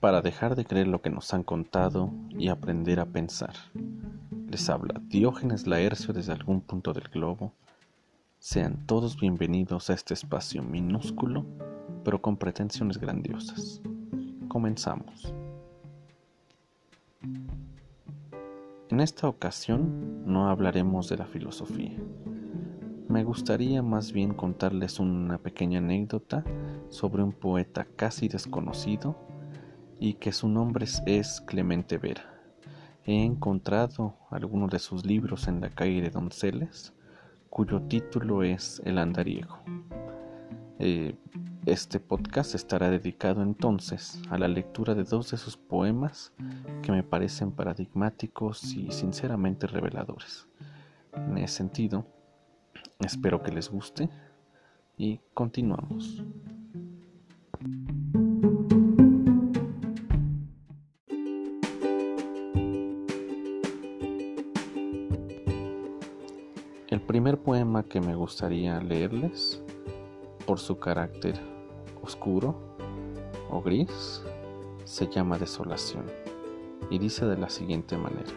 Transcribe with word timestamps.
para 0.00 0.20
dejar 0.20 0.56
de 0.56 0.64
creer 0.64 0.88
lo 0.88 1.00
que 1.00 1.10
nos 1.10 1.32
han 1.32 1.44
contado 1.44 2.10
y 2.30 2.48
aprender 2.48 2.98
a 2.98 3.06
pensar. 3.06 3.54
Les 4.48 4.68
habla 4.68 5.00
Diógenes 5.04 5.66
Laercio 5.66 6.12
desde 6.12 6.32
algún 6.32 6.60
punto 6.60 6.92
del 6.92 7.04
globo. 7.04 7.52
Sean 8.38 8.84
todos 8.86 9.18
bienvenidos 9.18 9.90
a 9.90 9.94
este 9.94 10.14
espacio 10.14 10.62
minúsculo, 10.62 11.46
pero 12.04 12.20
con 12.20 12.36
pretensiones 12.36 12.98
grandiosas. 12.98 13.80
Comenzamos. 14.48 15.32
En 18.90 19.00
esta 19.00 19.28
ocasión 19.28 20.24
no 20.26 20.48
hablaremos 20.48 21.08
de 21.08 21.16
la 21.16 21.26
filosofía. 21.26 21.96
Me 23.12 23.24
gustaría 23.24 23.82
más 23.82 24.10
bien 24.10 24.32
contarles 24.32 24.98
una 24.98 25.36
pequeña 25.36 25.80
anécdota 25.80 26.42
sobre 26.88 27.22
un 27.22 27.32
poeta 27.32 27.86
casi 27.94 28.26
desconocido 28.26 29.18
y 30.00 30.14
que 30.14 30.32
su 30.32 30.48
nombre 30.48 30.86
es 31.04 31.42
Clemente 31.42 31.98
Vera. 31.98 32.24
He 33.04 33.22
encontrado 33.22 34.16
algunos 34.30 34.70
de 34.70 34.78
sus 34.78 35.04
libros 35.04 35.46
en 35.46 35.60
la 35.60 35.68
calle 35.68 36.00
de 36.00 36.08
Donceles, 36.08 36.94
cuyo 37.50 37.82
título 37.82 38.44
es 38.44 38.80
El 38.82 38.96
andariego. 38.96 39.58
Eh, 40.78 41.14
este 41.66 42.00
podcast 42.00 42.54
estará 42.54 42.88
dedicado 42.88 43.42
entonces 43.42 44.22
a 44.30 44.38
la 44.38 44.48
lectura 44.48 44.94
de 44.94 45.04
dos 45.04 45.30
de 45.32 45.36
sus 45.36 45.58
poemas 45.58 46.32
que 46.80 46.92
me 46.92 47.02
parecen 47.02 47.52
paradigmáticos 47.52 48.72
y 48.74 48.90
sinceramente 48.90 49.66
reveladores. 49.66 50.48
En 51.14 51.36
ese 51.36 51.56
sentido, 51.58 52.06
espero 53.06 53.42
que 53.42 53.52
les 53.52 53.70
guste 53.70 54.08
y 54.96 55.20
continuamos. 55.34 56.22
El 66.88 67.00
primer 67.00 67.38
poema 67.38 67.84
que 67.84 68.00
me 68.00 68.14
gustaría 68.14 68.80
leerles, 68.80 69.62
por 70.46 70.58
su 70.58 70.78
carácter 70.78 71.40
oscuro 72.02 72.76
o 73.50 73.62
gris, 73.62 74.22
se 74.84 75.06
llama 75.08 75.38
Desolación 75.38 76.04
y 76.90 76.98
dice 76.98 77.24
de 77.24 77.38
la 77.38 77.48
siguiente 77.48 77.96
manera, 77.96 78.32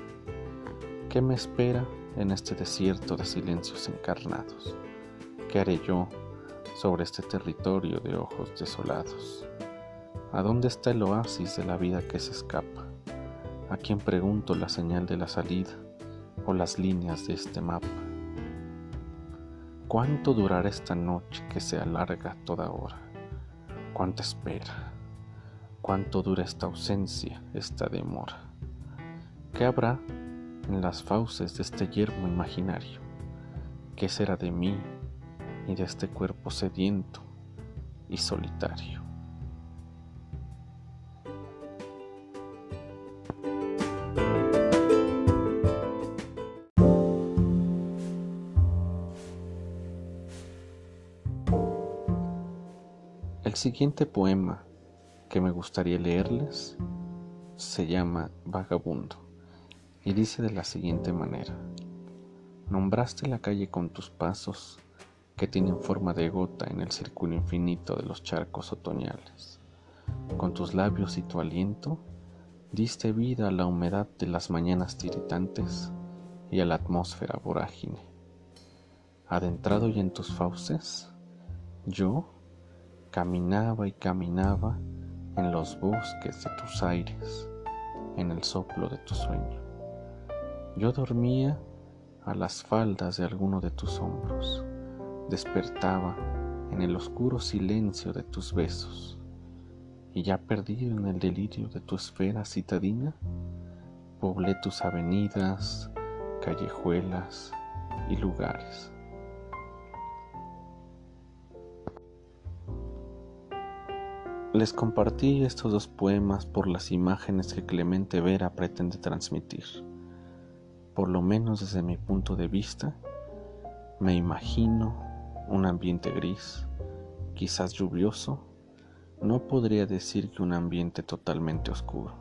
¿qué 1.10 1.22
me 1.22 1.34
espera 1.34 1.86
en 2.18 2.32
este 2.32 2.56
desierto 2.56 3.16
de 3.16 3.26
silencios 3.26 3.88
encarnados? 3.88 4.76
¿Qué 5.50 5.60
haré 5.60 5.80
yo 5.86 6.08
sobre 6.76 7.04
este 7.04 7.22
territorio 7.22 8.00
de 8.00 8.16
ojos 8.16 8.52
desolados? 8.60 9.46
¿A 10.32 10.42
dónde 10.42 10.68
está 10.68 10.92
el 10.92 11.04
oasis 11.04 11.58
de 11.58 11.66
la 11.66 11.78
vida 11.78 12.02
que 12.02 12.20
se 12.20 12.32
escapa? 12.32 12.86
¿A 13.70 13.78
quién 13.78 14.00
pregunto 14.00 14.54
la 14.56 14.70
señal 14.70 15.06
de 15.06 15.18
la 15.18 15.28
salida 15.28 15.72
o 16.46 16.54
las 16.54 16.78
líneas 16.78 17.28
de 17.28 17.34
este 17.34 17.62
mapa? 17.62 17.88
¿Cuánto 19.88 20.34
durará 20.34 20.68
esta 20.68 20.96
noche 20.96 21.44
que 21.48 21.60
se 21.60 21.78
alarga 21.78 22.36
toda 22.44 22.70
hora? 22.70 22.98
¿Cuánta 23.94 24.24
espera? 24.24 24.92
¿Cuánto 25.82 26.22
dura 26.22 26.44
esta 26.44 26.66
ausencia, 26.66 27.42
esta 27.54 27.88
demora? 27.88 28.52
¿Qué 29.54 29.64
habrá 29.64 30.00
en 30.68 30.82
las 30.82 31.04
fauces 31.04 31.56
de 31.56 31.64
este 31.64 31.88
yermo 31.88 32.28
imaginario? 32.28 33.00
¿Qué 33.96 34.10
será 34.10 34.36
de 34.36 34.52
mí 34.52 34.78
y 35.68 35.76
de 35.76 35.84
este 35.84 36.08
cuerpo 36.08 36.50
sediento 36.50 37.22
y 38.10 38.18
solitario? 38.18 39.04
El 53.44 53.54
siguiente 53.54 54.06
poema 54.06 54.64
que 55.30 55.40
me 55.40 55.52
gustaría 55.52 55.98
leerles 55.98 56.78
se 57.56 57.88
llama 57.88 58.30
Vagabundo 58.44 59.25
y 60.06 60.14
dice 60.14 60.44
de 60.44 60.52
la 60.52 60.64
siguiente 60.64 61.12
manera. 61.12 61.54
Nombraste 62.70 63.28
la 63.28 63.40
calle 63.40 63.70
con 63.70 63.90
tus 63.90 64.12
pasos 64.12 64.80
que 65.36 65.48
tienen 65.48 65.82
forma 65.82 66.14
de 66.14 66.30
gota 66.30 66.68
en 66.70 66.80
el 66.80 66.92
círculo 66.92 67.36
infinito 67.36 67.96
de 67.96 68.04
los 68.04 68.22
charcos 68.24 68.72
otoñales. 68.72 69.60
Con 70.38 70.54
tus 70.54 70.76
labios 70.76 71.18
y 71.18 71.24
tu 71.24 71.42
aliento 71.42 71.98
diste 72.72 73.12
vida 73.12 73.48
a 73.48 73.52
la 73.52 73.66
humedad 73.66 74.08
de 74.20 74.28
las 74.28 74.52
mañanas 74.52 74.98
tiritantes 74.98 75.92
y 76.52 76.60
a 76.60 76.66
la 76.66 76.76
atmósfera 76.76 77.40
vorágine. 77.44 78.00
Adentrado 79.28 79.90
y 79.90 80.00
en 80.00 80.12
tus 80.12 80.32
fauces, 80.32 81.12
yo 81.88 82.30
caminaba 83.10 83.88
y 83.88 83.92
caminaba 83.92 84.78
en 85.36 85.52
los 85.52 85.80
bosques 85.80 86.44
de 86.44 86.52
tus 86.62 86.84
aires, 86.84 87.50
en 88.18 88.30
el 88.30 88.44
soplo 88.44 88.88
de 88.88 89.00
tu 89.00 89.16
sueño. 89.16 89.65
Yo 90.78 90.92
dormía 90.92 91.58
a 92.26 92.36
las 92.36 92.62
faldas 92.62 93.16
de 93.16 93.24
alguno 93.24 93.62
de 93.62 93.72
tus 93.72 93.98
hombros, 94.02 94.62
despertaba 95.30 96.18
en 96.70 96.82
el 96.82 96.98
oscuro 96.98 97.40
silencio 97.40 98.12
de 98.12 98.24
tus 98.24 98.54
besos, 98.54 99.18
y 100.14 100.24
ya 100.24 100.38
perdido 100.38 100.98
en 100.98 101.06
el 101.06 101.18
delirio 101.18 101.70
de 101.70 101.80
tu 101.80 101.96
esfera 101.96 102.44
citadina, 102.44 103.16
poblé 104.20 104.54
tus 104.56 104.82
avenidas, 104.82 105.90
callejuelas 106.42 107.54
y 108.10 108.18
lugares. 108.18 108.92
Les 114.52 114.74
compartí 114.74 115.46
estos 115.46 115.72
dos 115.72 115.88
poemas 115.88 116.46
por 116.46 116.68
las 116.68 116.92
imágenes 116.92 117.54
que 117.54 117.66
Clemente 117.66 118.20
Vera 118.20 118.56
pretende 118.56 118.98
transmitir. 118.98 119.95
Por 120.96 121.10
lo 121.10 121.22
menos 121.22 121.60
desde 121.60 121.82
mi 121.82 121.98
punto 121.98 122.38
de 122.38 122.48
vista, 122.48 122.96
me 124.00 124.16
imagino 124.16 124.96
un 125.50 125.66
ambiente 125.66 126.10
gris, 126.10 126.66
quizás 127.34 127.74
lluvioso, 127.74 128.40
no 129.22 129.40
podría 129.48 129.86
decir 129.86 130.32
que 130.32 130.42
un 130.42 130.54
ambiente 130.54 131.04
totalmente 131.04 131.70
oscuro, 131.70 132.14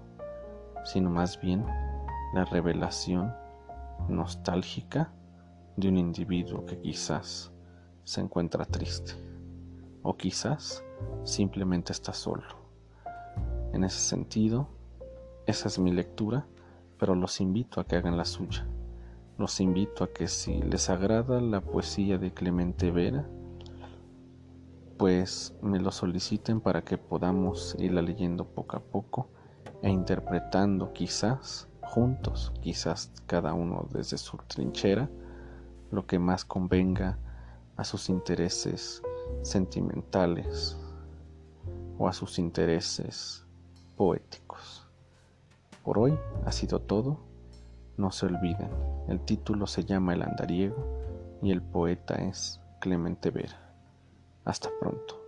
sino 0.84 1.08
más 1.08 1.40
bien 1.40 1.64
la 2.34 2.44
revelación 2.44 3.32
nostálgica 4.08 5.12
de 5.76 5.88
un 5.88 5.96
individuo 5.96 6.66
que 6.66 6.80
quizás 6.80 7.52
se 8.02 8.20
encuentra 8.20 8.64
triste 8.64 9.12
o 10.02 10.16
quizás 10.16 10.84
simplemente 11.22 11.92
está 11.92 12.12
solo. 12.12 12.44
En 13.72 13.84
ese 13.84 14.00
sentido, 14.00 14.68
esa 15.46 15.68
es 15.68 15.78
mi 15.78 15.92
lectura, 15.92 16.46
pero 16.98 17.14
los 17.14 17.40
invito 17.40 17.80
a 17.80 17.84
que 17.84 17.96
hagan 17.96 18.16
la 18.16 18.24
suya. 18.24 18.66
Los 19.38 19.60
invito 19.60 20.04
a 20.04 20.12
que 20.12 20.28
si 20.28 20.62
les 20.62 20.90
agrada 20.90 21.40
la 21.40 21.60
poesía 21.60 22.18
de 22.18 22.32
Clemente 22.32 22.90
Vera, 22.90 23.26
pues 24.96 25.54
me 25.60 25.80
lo 25.80 25.90
soliciten 25.90 26.60
para 26.60 26.82
que 26.82 26.98
podamos 26.98 27.76
irla 27.78 28.00
leyendo 28.00 28.44
poco 28.46 28.76
a 28.76 28.80
poco 28.80 29.28
e 29.82 29.90
interpretando 29.90 30.92
quizás 30.92 31.68
juntos, 31.82 32.52
quizás 32.60 33.12
cada 33.26 33.54
uno 33.54 33.88
desde 33.92 34.18
su 34.18 34.36
trinchera, 34.48 35.10
lo 35.90 36.06
que 36.06 36.18
más 36.18 36.44
convenga 36.44 37.18
a 37.76 37.84
sus 37.84 38.08
intereses 38.08 39.02
sentimentales 39.42 40.78
o 41.98 42.08
a 42.08 42.12
sus 42.12 42.38
intereses 42.38 43.44
poéticos. 43.96 44.43
Por 45.84 45.98
hoy 45.98 46.18
ha 46.46 46.50
sido 46.50 46.80
todo. 46.80 47.20
No 47.96 48.10
se 48.10 48.26
olviden, 48.26 48.70
el 49.06 49.20
título 49.20 49.66
se 49.66 49.84
llama 49.84 50.14
El 50.14 50.22
andariego 50.22 51.38
y 51.42 51.52
el 51.52 51.62
poeta 51.62 52.14
es 52.14 52.60
Clemente 52.80 53.30
Vera. 53.30 53.72
Hasta 54.44 54.70
pronto. 54.80 55.23